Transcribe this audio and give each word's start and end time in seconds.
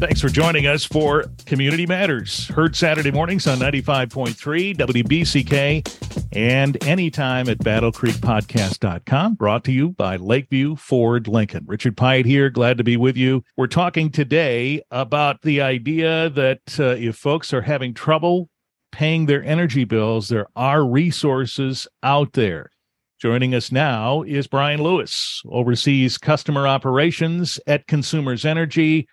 Thanks 0.00 0.22
for 0.22 0.30
joining 0.30 0.66
us 0.66 0.82
for 0.82 1.26
Community 1.44 1.84
Matters. 1.84 2.48
Heard 2.48 2.74
Saturday 2.74 3.10
mornings 3.10 3.46
on 3.46 3.58
95.3 3.58 4.74
WBCK 4.74 6.26
and 6.32 6.82
anytime 6.86 7.50
at 7.50 7.58
battlecreekpodcast.com. 7.58 9.34
Brought 9.34 9.62
to 9.64 9.72
you 9.72 9.90
by 9.90 10.16
Lakeview 10.16 10.76
Ford 10.76 11.28
Lincoln. 11.28 11.66
Richard 11.66 11.98
Piet 11.98 12.24
here. 12.24 12.48
Glad 12.48 12.78
to 12.78 12.84
be 12.84 12.96
with 12.96 13.18
you. 13.18 13.44
We're 13.58 13.66
talking 13.66 14.08
today 14.08 14.82
about 14.90 15.42
the 15.42 15.60
idea 15.60 16.30
that 16.30 16.80
uh, 16.80 16.96
if 16.96 17.16
folks 17.16 17.52
are 17.52 17.60
having 17.60 17.92
trouble 17.92 18.48
paying 18.92 19.26
their 19.26 19.44
energy 19.44 19.84
bills, 19.84 20.30
there 20.30 20.46
are 20.56 20.82
resources 20.82 21.86
out 22.02 22.32
there. 22.32 22.70
Joining 23.20 23.54
us 23.54 23.70
now 23.70 24.22
is 24.22 24.46
Brian 24.46 24.82
Lewis, 24.82 25.42
oversees 25.44 26.16
customer 26.16 26.66
operations 26.66 27.60
at 27.66 27.86
Consumers 27.86 28.46
Energy 28.46 29.06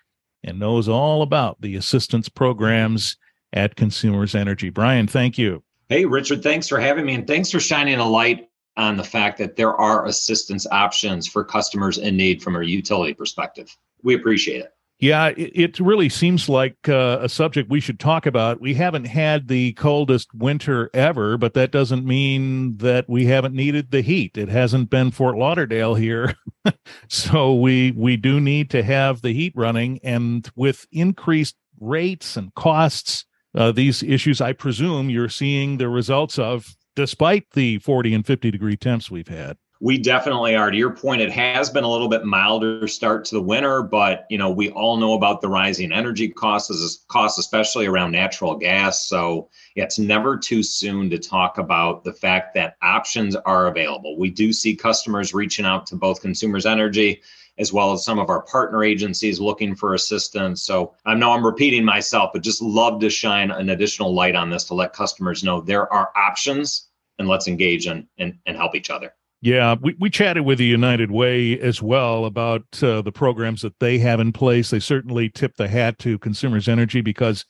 and 0.44 0.58
knows 0.58 0.88
all 0.88 1.22
about 1.22 1.60
the 1.60 1.76
assistance 1.76 2.28
programs 2.28 3.16
at 3.52 3.76
Consumers 3.76 4.34
Energy. 4.34 4.70
Brian, 4.70 5.06
thank 5.06 5.38
you. 5.38 5.62
Hey, 5.88 6.04
Richard, 6.04 6.42
thanks 6.42 6.68
for 6.68 6.78
having 6.78 7.06
me 7.06 7.14
and 7.14 7.26
thanks 7.26 7.50
for 7.50 7.60
shining 7.60 7.98
a 7.98 8.08
light 8.08 8.48
on 8.76 8.96
the 8.96 9.04
fact 9.04 9.38
that 9.38 9.56
there 9.56 9.74
are 9.74 10.06
assistance 10.06 10.66
options 10.70 11.26
for 11.26 11.44
customers 11.44 11.98
in 11.98 12.16
need 12.16 12.42
from 12.42 12.56
a 12.56 12.62
utility 12.62 13.14
perspective. 13.14 13.74
We 14.02 14.14
appreciate 14.14 14.60
it. 14.60 14.72
Yeah, 15.00 15.32
it, 15.36 15.78
really 15.78 16.08
seems 16.08 16.48
like 16.48 16.88
uh, 16.88 17.18
a 17.20 17.28
subject 17.28 17.70
we 17.70 17.78
should 17.78 18.00
talk 18.00 18.26
about. 18.26 18.60
We 18.60 18.74
haven't 18.74 19.04
had 19.04 19.46
the 19.46 19.72
coldest 19.74 20.34
winter 20.34 20.90
ever, 20.92 21.38
but 21.38 21.54
that 21.54 21.70
doesn't 21.70 22.04
mean 22.04 22.78
that 22.78 23.08
we 23.08 23.26
haven't 23.26 23.54
needed 23.54 23.92
the 23.92 24.00
heat. 24.00 24.36
It 24.36 24.48
hasn't 24.48 24.90
been 24.90 25.12
Fort 25.12 25.36
Lauderdale 25.36 25.94
here, 25.94 26.34
so 27.08 27.54
we 27.54 27.92
we 27.92 28.16
do 28.16 28.40
need 28.40 28.70
to 28.70 28.82
have 28.82 29.22
the 29.22 29.32
heat 29.32 29.52
running. 29.54 30.00
And 30.02 30.50
with 30.56 30.84
increased 30.90 31.54
rates 31.78 32.36
and 32.36 32.52
costs, 32.56 33.24
uh, 33.54 33.70
these 33.70 34.02
issues, 34.02 34.40
I 34.40 34.52
presume, 34.52 35.10
you're 35.10 35.28
seeing 35.28 35.78
the 35.78 35.88
results 35.88 36.40
of, 36.40 36.74
despite 36.96 37.46
the 37.52 37.78
40 37.78 38.14
and 38.14 38.26
50 38.26 38.50
degree 38.50 38.76
temps 38.76 39.12
we've 39.12 39.28
had 39.28 39.58
we 39.80 39.96
definitely 39.96 40.56
are 40.56 40.70
to 40.70 40.76
your 40.76 40.90
point 40.90 41.20
it 41.20 41.30
has 41.30 41.70
been 41.70 41.84
a 41.84 41.90
little 41.90 42.08
bit 42.08 42.24
milder 42.24 42.88
start 42.88 43.24
to 43.24 43.36
the 43.36 43.42
winter 43.42 43.82
but 43.82 44.26
you 44.28 44.36
know 44.36 44.50
we 44.50 44.70
all 44.70 44.96
know 44.96 45.14
about 45.14 45.40
the 45.40 45.48
rising 45.48 45.92
energy 45.92 46.28
costs 46.28 47.04
costs 47.08 47.38
especially 47.38 47.86
around 47.86 48.12
natural 48.12 48.56
gas. 48.56 49.06
So 49.06 49.48
it's 49.76 49.98
never 49.98 50.36
too 50.36 50.62
soon 50.62 51.08
to 51.10 51.18
talk 51.18 51.58
about 51.58 52.04
the 52.04 52.12
fact 52.12 52.54
that 52.54 52.76
options 52.82 53.36
are 53.36 53.68
available. 53.68 54.18
We 54.18 54.30
do 54.30 54.52
see 54.52 54.74
customers 54.74 55.34
reaching 55.34 55.64
out 55.64 55.86
to 55.86 55.96
both 55.96 56.20
consumers 56.20 56.66
energy 56.66 57.22
as 57.58 57.72
well 57.72 57.92
as 57.92 58.04
some 58.04 58.20
of 58.20 58.30
our 58.30 58.42
partner 58.42 58.84
agencies 58.84 59.40
looking 59.40 59.74
for 59.74 59.94
assistance. 59.94 60.62
So 60.62 60.94
i 61.06 61.14
know 61.14 61.32
i'm 61.32 61.44
repeating 61.44 61.84
myself 61.84 62.30
but 62.32 62.42
just 62.42 62.62
love 62.62 63.00
to 63.00 63.10
shine 63.10 63.50
an 63.50 63.70
additional 63.70 64.14
light 64.14 64.36
on 64.36 64.50
this 64.50 64.64
to 64.64 64.74
let 64.74 64.92
customers 64.92 65.44
know 65.44 65.60
there 65.60 65.92
are 65.92 66.10
options 66.16 66.88
and 67.18 67.26
let's 67.26 67.48
engage 67.48 67.86
and, 67.86 68.06
and, 68.18 68.38
and 68.46 68.56
help 68.56 68.76
each 68.76 68.90
other 68.90 69.12
yeah, 69.40 69.76
we, 69.80 69.94
we 70.00 70.10
chatted 70.10 70.44
with 70.44 70.58
the 70.58 70.64
United 70.64 71.10
Way 71.10 71.58
as 71.60 71.80
well 71.80 72.24
about 72.24 72.64
uh, 72.82 73.02
the 73.02 73.12
programs 73.12 73.62
that 73.62 73.78
they 73.78 73.98
have 73.98 74.18
in 74.18 74.32
place. 74.32 74.70
They 74.70 74.80
certainly 74.80 75.28
tip 75.28 75.56
the 75.56 75.68
hat 75.68 75.98
to 76.00 76.18
Consumers 76.18 76.68
Energy 76.68 77.00
because, 77.02 77.44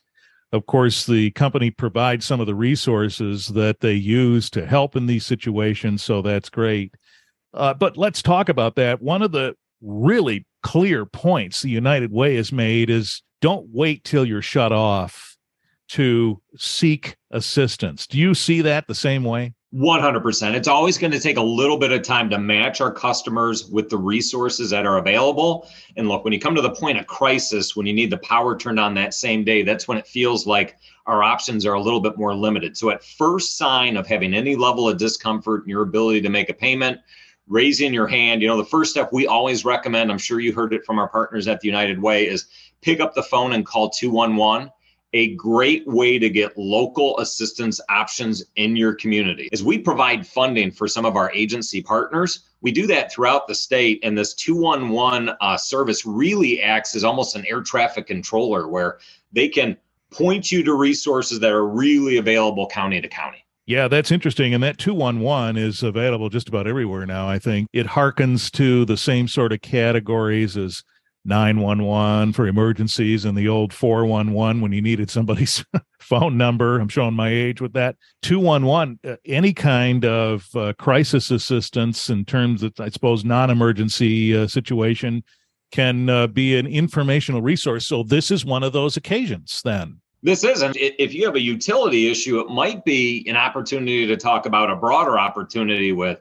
of 0.53 0.67
course, 0.67 1.07
the 1.07 1.31
company 1.31 1.71
provides 1.71 2.27
some 2.27 2.41
of 2.41 2.47
the 2.47 2.55
resources 2.55 3.49
that 3.49 3.81
they 3.81 3.95
use 3.95 4.51
to 4.51 4.67
help 4.67 4.97
in 4.97 5.07
these 5.07 5.25
situations. 5.25 6.03
So 6.03 6.21
that's 6.21 6.51
great. 6.51 6.95
Uh, 7.55 7.73
but 7.73 7.97
let's 7.97 8.21
talk 8.21 8.51
about 8.51 8.75
that. 8.77 9.01
One 9.01 9.23
of 9.23 9.33
the 9.33 9.55
really 9.81 10.47
clear 10.63 11.07
points 11.07 11.63
the 11.63 11.71
United 11.71 12.13
Way 12.13 12.37
has 12.37 12.53
made 12.53 12.91
is 12.91 13.23
don't 13.41 13.69
wait 13.73 14.05
till 14.05 14.27
you're 14.27 14.43
shut 14.43 14.73
off 14.73 15.37
to 15.89 16.43
seek 16.57 17.17
assistance. 17.31 18.07
Do 18.07 18.19
you 18.19 18.35
see 18.35 18.61
that 18.63 18.87
the 18.87 18.95
same 18.95 19.25
way? 19.25 19.55
100%. 19.75 20.55
It's 20.55 20.69
always 20.69 20.97
going 20.97 21.11
to 21.11 21.21
take 21.21 21.37
a 21.37 21.43
little 21.43 21.77
bit 21.77 21.93
of 21.93 22.03
time 22.03 22.31
to 22.31 22.39
match 22.39 22.81
our 22.81 22.91
customers 22.91 23.67
with 23.67 23.91
the 23.91 23.99
resources 23.99 24.71
that 24.71 24.87
are 24.87 24.97
available. 24.97 25.69
And 25.97 26.09
look, 26.09 26.25
when 26.25 26.33
you 26.33 26.41
come 26.41 26.55
to 26.55 26.63
the 26.63 26.71
point 26.71 26.99
of 26.99 27.07
crisis, 27.07 27.77
when 27.77 27.85
you 27.85 27.93
need 27.93 28.11
the 28.11 28.19
power 28.19 28.57
turned 28.57 28.81
on 28.81 28.95
that 28.95 29.13
same 29.13 29.45
day, 29.45 29.63
that's 29.63 29.87
when 29.87 29.99
it 29.99 30.07
feels 30.07 30.47
like 30.47 30.79
our 31.05 31.23
options 31.23 31.67
are 31.67 31.75
a 31.75 31.81
little 31.81 32.01
bit 32.01 32.17
more 32.17 32.35
limited. 32.35 32.79
So, 32.79 32.89
at 32.91 33.05
first 33.05 33.59
sign 33.59 33.99
of 33.99 34.07
having 34.07 34.33
any 34.33 34.57
level 34.57 34.89
of 34.89 34.97
discomfort 34.97 35.65
in 35.65 35.69
your 35.69 35.83
ability 35.83 36.23
to 36.23 36.31
make 36.31 36.49
a 36.49 36.55
payment, 36.55 36.99
raising 37.47 37.93
your 37.93 38.07
hand, 38.07 38.41
you 38.41 38.49
know, 38.49 38.57
the 38.57 38.65
first 38.65 38.91
step 38.91 39.11
we 39.13 39.27
always 39.27 39.67
recommend, 39.67 40.11
I'm 40.11 40.19
sure 40.19 40.41
you 40.41 40.55
heard 40.55 40.73
it 40.73 40.85
from 40.87 40.99
our 40.99 41.09
partners 41.09 41.47
at 41.47 41.61
the 41.61 41.69
United 41.69 42.01
Way, 42.01 42.27
is 42.27 42.47
pick 42.81 43.01
up 43.01 43.15
the 43.15 43.23
phone 43.23 43.53
and 43.53 43.67
call 43.67 43.91
211 43.91 44.71
a 45.13 45.35
great 45.37 45.87
way 45.87 46.19
to 46.19 46.29
get 46.29 46.57
local 46.59 47.19
assistance 47.19 47.81
options 47.89 48.45
in 48.57 48.77
your 48.77 48.95
community 48.95 49.49
As 49.53 49.63
we 49.63 49.79
provide 49.79 50.27
funding 50.27 50.71
for 50.71 50.87
some 50.87 51.05
of 51.07 51.17
our 51.17 51.31
agency 51.33 51.83
partners 51.83 52.45
we 52.61 52.73
do 52.73 52.87
that 52.89 53.13
throughout 53.13 53.47
the 53.47 53.55
state 53.55 54.01
and 54.03 54.19
this 54.19 54.35
211 54.35 55.35
uh, 55.41 55.57
service 55.57 56.05
really 56.05 56.61
acts 56.61 56.95
as 56.95 57.05
almost 57.05 57.37
an 57.37 57.47
air 57.47 57.63
traffic 57.63 58.07
controller 58.07 58.69
where 58.69 58.99
they 59.33 59.49
can 59.49 59.77
point 60.11 60.51
you 60.51 60.63
to 60.63 60.75
resources 60.75 61.41
that 61.41 61.53
are 61.53 61.67
really 61.67 62.19
available 62.19 62.67
county 62.67 63.01
to 63.01 63.09
county 63.09 63.45
yeah, 63.69 63.87
that's 63.87 64.11
interesting. 64.11 64.55
And 64.55 64.63
that 64.63 64.79
211 64.79 65.59
is 65.59 65.83
available 65.83 66.31
just 66.31 66.49
about 66.49 66.67
everywhere 66.67 67.05
now, 67.05 67.29
I 67.29 67.39
think. 67.39 67.69
It 67.75 67.87
harkens 67.87 68.51
to 68.53 68.87
the 68.87 68.97
same 68.97 69.29
sort 69.29 69.53
of 69.53 69.61
categories 69.61 70.57
as 70.57 70.83
911 71.29 72.33
for 72.33 72.47
emergencies 72.47 73.25
and 73.25 73.37
the 73.37 73.49
old 73.49 73.73
411 73.73 74.61
when 74.61 74.73
you 74.73 74.83
needed 74.83 75.11
somebody's 75.11 75.65
phone 76.01 76.37
number. 76.37 76.81
I'm 76.81 76.89
showing 76.89 77.15
my 77.15 77.29
age 77.29 77.61
with 77.61 77.75
that. 77.75 77.97
211, 78.23 78.99
uh, 79.07 79.17
any 79.27 79.53
kind 79.53 80.05
of 80.05 80.49
uh, 80.57 80.73
crisis 80.79 81.31
assistance 81.31 82.11
in 82.11 82.25
terms 82.25 82.63
of, 82.63 82.73
I 82.81 82.89
suppose, 82.89 83.25
non 83.25 83.51
emergency 83.51 84.37
uh, 84.37 84.47
situation 84.47 85.23
can 85.71 86.09
uh, 86.09 86.27
be 86.27 86.57
an 86.57 86.67
informational 86.67 87.43
resource. 87.43 87.87
So 87.87 88.03
this 88.03 88.31
is 88.31 88.45
one 88.45 88.63
of 88.63 88.73
those 88.73 88.97
occasions 88.97 89.61
then. 89.65 90.01
This 90.23 90.43
isn't. 90.43 90.77
If 90.77 91.15
you 91.15 91.27
have 91.27 91.37
a 91.37 91.41
utility 91.41 92.11
issue, 92.11 92.41
it 92.41 92.49
might 92.49 92.85
be 92.85 93.25
an 93.29 93.37
opportunity 93.37 94.07
to 94.07 94.17
talk 94.17 94.47
about 94.47 94.71
a 94.71 94.75
broader 94.75 95.19
opportunity 95.19 95.93
with 95.93 96.21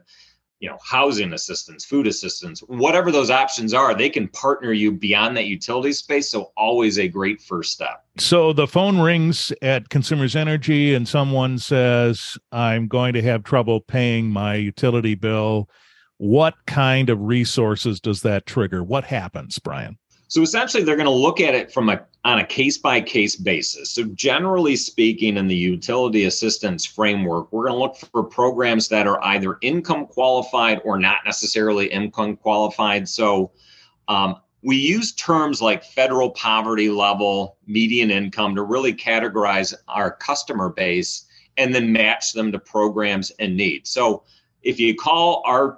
you 0.60 0.70
know 0.70 0.78
housing 0.84 1.34
assistance 1.34 1.86
food 1.86 2.08
assistance 2.08 2.62
whatever 2.62 3.12
those 3.12 3.30
options 3.30 3.74
are 3.74 3.94
they 3.94 4.10
can 4.10 4.28
partner 4.30 4.72
you 4.72 4.92
beyond 4.92 5.36
that 5.38 5.46
utility 5.46 5.92
space. 5.92 6.30
So 6.30 6.52
always 6.56 7.00
a 7.00 7.08
great 7.08 7.42
first 7.42 7.74
step. 7.74 8.04
So 8.18 8.54
the 8.54 8.68
phone 8.68 9.00
rings 9.00 9.52
at 9.62 9.90
consumers 9.90 10.36
energy 10.36 10.94
and 10.94 11.08
someone 11.08 11.58
says 11.58 12.38
i'm 12.52 12.88
going 12.88 13.14
to 13.14 13.22
have 13.22 13.44
trouble 13.44 13.82
paying 13.82 14.30
my 14.30 14.56
utility 14.56 15.16
bill. 15.16 15.70
What 16.20 16.56
kind 16.66 17.12
of 17.12 17.22
resources 17.22 18.00
does 18.00 18.22
that 18.22 18.46
trigger? 18.46 18.84
What 18.84 19.06
happens 19.06 19.60
brian 19.60 19.98
so 20.28 20.42
essentially, 20.42 20.84
they're 20.84 20.98
going 20.98 21.06
to 21.06 21.12
look 21.12 21.40
at 21.40 21.56
it 21.56 21.72
from 21.72 21.90
a 21.90 22.06
on 22.26 22.40
a 22.40 22.46
case 22.46 22.78
by 22.78 23.00
case 23.00 23.38
basis. 23.38 23.92
So 23.92 24.04
generally 24.04 24.76
speaking, 24.76 25.38
in 25.38 25.48
the 25.48 25.56
utility 25.56 26.26
assistance 26.26 26.86
framework, 26.86 27.52
we're 27.54 27.68
going 27.68 27.80
to 27.80 27.80
look 27.80 27.96
for 27.96 28.24
programs 28.24 28.90
that 28.90 29.08
are 29.08 29.24
either 29.24 29.58
income 29.62 30.08
qualified 30.08 30.82
or 30.84 31.00
not 31.00 31.20
necessarily 31.26 31.88
income 31.88 32.36
qualified. 32.36 33.08
So 33.08 33.52
um, 34.10 34.36
we 34.62 34.76
use 34.76 35.14
terms 35.14 35.62
like 35.62 35.86
federal 35.86 36.32
poverty 36.32 36.90
level, 36.90 37.56
median 37.66 38.12
income 38.12 38.56
to 38.56 38.64
really 38.64 38.94
categorize 38.94 39.74
our 39.88 40.12
customer 40.12 40.68
base 40.68 41.28
and 41.56 41.74
then 41.74 41.94
match 41.94 42.34
them 42.34 42.52
to 42.52 42.60
programs 42.60 43.32
and 43.40 43.56
needs. 43.56 43.90
So 43.90 44.24
if 44.64 44.82
you 44.82 44.96
call 44.96 45.42
our 45.46 45.78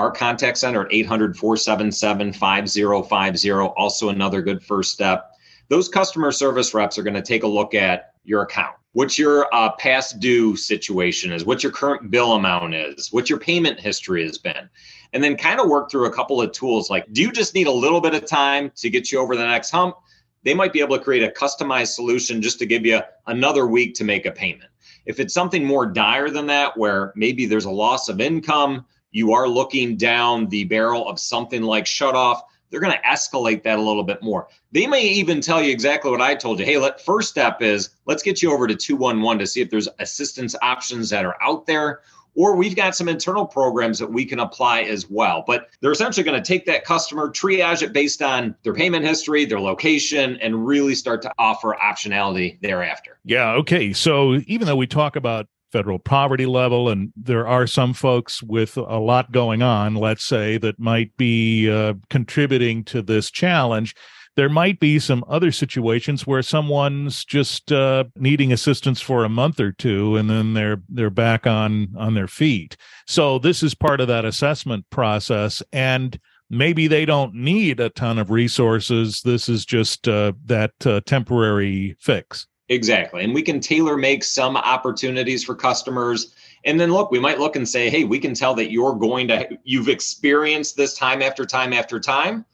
our 0.00 0.10
contact 0.10 0.56
center 0.56 0.86
at 0.86 0.92
800 0.92 1.36
477 1.36 2.32
5050. 2.32 3.50
Also, 3.76 4.08
another 4.08 4.40
good 4.40 4.62
first 4.62 4.92
step. 4.92 5.32
Those 5.68 5.88
customer 5.88 6.32
service 6.32 6.72
reps 6.72 6.98
are 6.98 7.02
going 7.02 7.14
to 7.14 7.22
take 7.22 7.42
a 7.42 7.46
look 7.46 7.74
at 7.74 8.14
your 8.24 8.42
account. 8.42 8.76
What 8.92 9.18
your 9.18 9.54
uh, 9.54 9.72
past 9.72 10.18
due 10.18 10.56
situation 10.56 11.32
is, 11.32 11.44
what 11.44 11.62
your 11.62 11.70
current 11.70 12.10
bill 12.10 12.32
amount 12.32 12.74
is, 12.74 13.12
what 13.12 13.28
your 13.28 13.38
payment 13.38 13.78
history 13.78 14.24
has 14.24 14.38
been, 14.38 14.68
and 15.12 15.22
then 15.22 15.36
kind 15.36 15.60
of 15.60 15.68
work 15.68 15.90
through 15.90 16.06
a 16.06 16.12
couple 16.12 16.40
of 16.40 16.50
tools 16.52 16.88
like 16.88 17.06
do 17.12 17.20
you 17.20 17.30
just 17.30 17.54
need 17.54 17.66
a 17.66 17.72
little 17.72 18.00
bit 18.00 18.14
of 18.14 18.24
time 18.24 18.72
to 18.76 18.88
get 18.88 19.12
you 19.12 19.20
over 19.20 19.36
the 19.36 19.46
next 19.46 19.70
hump? 19.70 19.96
They 20.44 20.54
might 20.54 20.72
be 20.72 20.80
able 20.80 20.96
to 20.96 21.04
create 21.04 21.22
a 21.22 21.32
customized 21.38 21.94
solution 21.94 22.40
just 22.40 22.58
to 22.60 22.66
give 22.66 22.86
you 22.86 23.00
another 23.26 23.66
week 23.66 23.94
to 23.96 24.04
make 24.04 24.24
a 24.24 24.32
payment. 24.32 24.70
If 25.04 25.20
it's 25.20 25.34
something 25.34 25.64
more 25.64 25.84
dire 25.86 26.30
than 26.30 26.46
that, 26.46 26.76
where 26.76 27.12
maybe 27.14 27.44
there's 27.44 27.66
a 27.66 27.70
loss 27.70 28.08
of 28.08 28.20
income, 28.20 28.86
you 29.10 29.32
are 29.32 29.48
looking 29.48 29.96
down 29.96 30.48
the 30.48 30.64
barrel 30.64 31.08
of 31.08 31.18
something 31.18 31.62
like 31.62 31.86
shut 31.86 32.14
off, 32.14 32.42
they're 32.70 32.80
going 32.80 32.92
to 32.92 33.08
escalate 33.08 33.62
that 33.64 33.78
a 33.78 33.82
little 33.82 34.04
bit 34.04 34.22
more. 34.22 34.48
They 34.72 34.86
may 34.86 35.02
even 35.02 35.40
tell 35.40 35.62
you 35.62 35.72
exactly 35.72 36.10
what 36.10 36.20
I 36.20 36.34
told 36.36 36.60
you. 36.60 36.64
Hey, 36.64 36.78
let 36.78 37.00
first 37.00 37.28
step 37.28 37.60
is 37.62 37.90
let's 38.06 38.22
get 38.22 38.42
you 38.42 38.52
over 38.52 38.66
to 38.66 38.76
211 38.76 39.40
to 39.40 39.46
see 39.46 39.60
if 39.60 39.70
there's 39.70 39.88
assistance 39.98 40.54
options 40.62 41.10
that 41.10 41.24
are 41.24 41.36
out 41.42 41.66
there 41.66 42.00
or 42.34 42.54
we've 42.54 42.76
got 42.76 42.94
some 42.94 43.08
internal 43.08 43.44
programs 43.44 43.98
that 43.98 44.10
we 44.10 44.24
can 44.24 44.40
apply 44.40 44.82
as 44.82 45.08
well. 45.10 45.44
But 45.46 45.68
they're 45.80 45.90
essentially 45.90 46.24
going 46.24 46.40
to 46.40 46.46
take 46.46 46.64
that 46.66 46.84
customer, 46.84 47.28
triage 47.28 47.82
it 47.82 47.92
based 47.92 48.22
on 48.22 48.54
their 48.62 48.74
payment 48.74 49.04
history, 49.04 49.44
their 49.44 49.60
location, 49.60 50.38
and 50.40 50.66
really 50.66 50.94
start 50.94 51.22
to 51.22 51.32
offer 51.38 51.76
optionality 51.82 52.60
thereafter. 52.60 53.18
Yeah. 53.24 53.52
Okay. 53.54 53.92
So 53.92 54.36
even 54.46 54.66
though 54.66 54.76
we 54.76 54.86
talk 54.86 55.16
about 55.16 55.48
federal 55.72 55.98
poverty 55.98 56.46
level. 56.46 56.88
And 56.88 57.12
there 57.16 57.46
are 57.46 57.66
some 57.66 57.94
folks 57.94 58.42
with 58.42 58.76
a 58.76 58.98
lot 58.98 59.32
going 59.32 59.62
on, 59.62 59.94
let's 59.94 60.24
say, 60.24 60.58
that 60.58 60.78
might 60.78 61.16
be 61.16 61.70
uh, 61.70 61.94
contributing 62.08 62.84
to 62.84 63.02
this 63.02 63.30
challenge. 63.30 63.94
There 64.36 64.48
might 64.48 64.78
be 64.78 64.98
some 64.98 65.24
other 65.28 65.50
situations 65.52 66.26
where 66.26 66.42
someone's 66.42 67.24
just 67.24 67.72
uh, 67.72 68.04
needing 68.16 68.52
assistance 68.52 69.00
for 69.00 69.24
a 69.24 69.28
month 69.28 69.58
or 69.58 69.72
two, 69.72 70.16
and 70.16 70.30
then 70.30 70.54
they're 70.54 70.82
they're 70.88 71.10
back 71.10 71.46
on 71.46 71.88
on 71.98 72.14
their 72.14 72.28
feet. 72.28 72.76
So 73.06 73.38
this 73.38 73.62
is 73.62 73.74
part 73.74 74.00
of 74.00 74.08
that 74.08 74.24
assessment 74.24 74.86
process, 74.90 75.62
and 75.72 76.18
maybe 76.48 76.86
they 76.86 77.04
don't 77.04 77.34
need 77.34 77.80
a 77.80 77.90
ton 77.90 78.18
of 78.18 78.30
resources. 78.30 79.20
This 79.22 79.48
is 79.48 79.66
just 79.66 80.06
uh, 80.06 80.32
that 80.46 80.72
uh, 80.86 81.00
temporary 81.04 81.96
fix. 82.00 82.46
Exactly. 82.70 83.24
And 83.24 83.34
we 83.34 83.42
can 83.42 83.58
tailor 83.58 83.96
make 83.96 84.22
some 84.22 84.56
opportunities 84.56 85.42
for 85.42 85.56
customers. 85.56 86.34
And 86.64 86.78
then 86.78 86.92
look, 86.92 87.10
we 87.10 87.18
might 87.18 87.40
look 87.40 87.56
and 87.56 87.68
say, 87.68 87.90
hey, 87.90 88.04
we 88.04 88.20
can 88.20 88.32
tell 88.32 88.54
that 88.54 88.70
you're 88.70 88.94
going 88.94 89.26
to, 89.28 89.58
you've 89.64 89.88
experienced 89.88 90.76
this 90.76 90.96
time 90.96 91.20
after 91.20 91.44
time 91.44 91.72
after 91.72 91.98
time. 91.98 92.44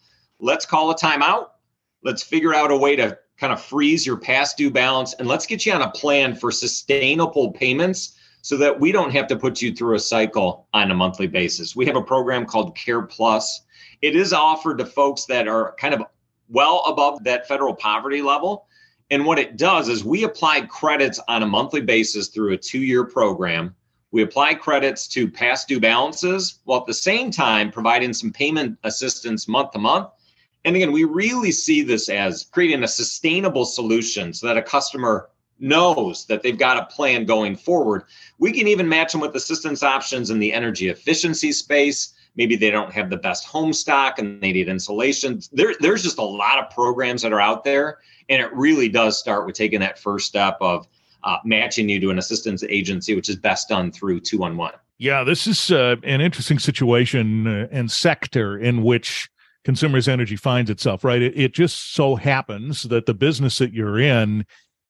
Let's 0.41 0.65
call 0.65 0.91
a 0.91 0.95
timeout. 0.95 1.49
Let's 2.03 2.23
figure 2.23 2.55
out 2.55 2.71
a 2.71 2.77
way 2.77 2.97
to 2.97 3.19
kind 3.37 3.53
of 3.53 3.63
freeze 3.63 4.07
your 4.07 4.17
past 4.17 4.57
due 4.57 4.71
balance 4.71 5.13
and 5.19 5.29
let's 5.29 5.45
get 5.45 5.67
you 5.67 5.75
on 5.75 5.83
a 5.83 5.91
plan 5.91 6.35
for 6.35 6.51
sustainable 6.51 7.53
payments 7.53 8.17
so 8.41 8.57
that 8.57 8.81
we 8.81 8.93
don't 8.93 9.11
have 9.11 9.27
to 9.27 9.37
put 9.37 9.61
you 9.61 9.75
through 9.75 9.97
a 9.97 10.01
cycle 10.01 10.67
on 10.73 10.91
a 10.91 10.95
monthly 10.95 11.27
basis. 11.27 11.77
We 11.77 11.85
have 11.85 11.97
a 11.97 12.03
program 12.03 12.47
called 12.47 12.75
Care 12.75 13.03
Plus. 13.03 13.67
It 14.01 14.17
is 14.17 14.33
offered 14.33 14.79
to 14.79 14.87
folks 14.87 15.27
that 15.27 15.47
are 15.47 15.75
kind 15.79 15.93
of 15.93 16.05
well 16.49 16.85
above 16.87 17.23
that 17.25 17.47
federal 17.47 17.75
poverty 17.75 18.23
level 18.23 18.67
and 19.11 19.25
what 19.25 19.39
it 19.39 19.57
does 19.57 19.89
is 19.89 20.05
we 20.05 20.25
apply 20.25 20.63
credits 20.63 21.21
on 21.29 21.43
a 21.43 21.47
monthly 21.47 21.81
basis 21.81 22.29
through 22.29 22.53
a 22.53 22.57
two 22.57 22.81
year 22.81 23.05
program. 23.05 23.75
We 24.11 24.23
apply 24.23 24.55
credits 24.55 25.07
to 25.09 25.31
past 25.31 25.69
due 25.69 25.81
balances 25.81 26.61
while 26.65 26.81
at 26.81 26.87
the 26.87 26.95
same 26.95 27.31
time 27.31 27.71
providing 27.71 28.13
some 28.13 28.33
payment 28.33 28.79
assistance 28.83 29.47
month 29.47 29.73
to 29.73 29.79
month. 29.79 30.09
And 30.65 30.75
again, 30.75 30.91
we 30.91 31.05
really 31.05 31.53
see 31.53 31.83
this 31.83 32.09
as 32.09 32.49
creating 32.51 32.83
a 32.83 32.89
sustainable 32.89 33.65
solution 33.65 34.33
so 34.33 34.47
that 34.47 34.57
a 34.57 34.63
customer 34.63 35.29
knows 35.59 36.27
that 36.27 36.43
they've 36.43 36.59
got 36.59 36.77
a 36.77 36.95
plan 36.95 37.25
going 37.25 37.57
forward. 37.57 38.05
We 38.39 38.53
can 38.53 38.67
even 38.67 38.89
match 38.89 39.13
them 39.13 39.21
with 39.21 39.35
assistance 39.37 39.83
options 39.83 40.31
in 40.31 40.39
the 40.39 40.53
energy 40.53 40.89
efficiency 40.89 41.53
space. 41.53 42.15
Maybe 42.37 42.57
they 42.57 42.71
don't 42.71 42.93
have 42.93 43.11
the 43.11 43.17
best 43.17 43.45
home 43.45 43.73
stock 43.73 44.19
and 44.19 44.41
they 44.41 44.53
need 44.53 44.69
insulation. 44.69 45.41
There, 45.53 45.75
there's 45.81 46.03
just 46.03 46.19
a 46.19 46.25
lot 46.25 46.59
of 46.59 46.71
programs 46.71 47.23
that 47.23 47.33
are 47.33 47.41
out 47.41 47.65
there 47.65 47.99
and 48.29 48.43
it 48.43 48.53
really 48.53 48.89
does 48.89 49.19
start 49.19 49.47
with 49.47 49.55
taking 49.55 49.81
that 49.81 49.99
first 49.99 50.27
step 50.27 50.57
of 50.61 50.87
uh, 51.25 51.39
matching 51.45 51.89
you 51.89 52.01
to 52.01 52.11
an 52.11 52.19
assistance 52.19 52.63
agency, 52.65 53.15
which 53.15 53.29
is 53.29 53.37
best 53.37 53.69
done 53.69 53.91
through 53.91 54.21
211. 54.21 54.79
Yeah, 54.99 55.25
this 55.25 55.47
is 55.47 55.71
uh, 55.71 55.97
an 56.05 56.21
interesting 56.21 56.59
situation 56.59 57.47
uh, 57.47 57.69
and 57.71 57.91
sector 57.91 58.59
in 58.59 58.83
which 58.83 59.29
consumers 59.65 60.09
energy 60.09 60.37
finds 60.37 60.71
itself, 60.71 61.05
right? 61.05 61.21
It, 61.21 61.37
it, 61.37 61.53
just 61.53 61.93
so 61.93 62.15
happens 62.15 62.85
that 62.85 63.07
the 63.07 63.15
business 63.15 63.59
that 63.59 63.73
you're 63.73 63.99
in 63.99 64.47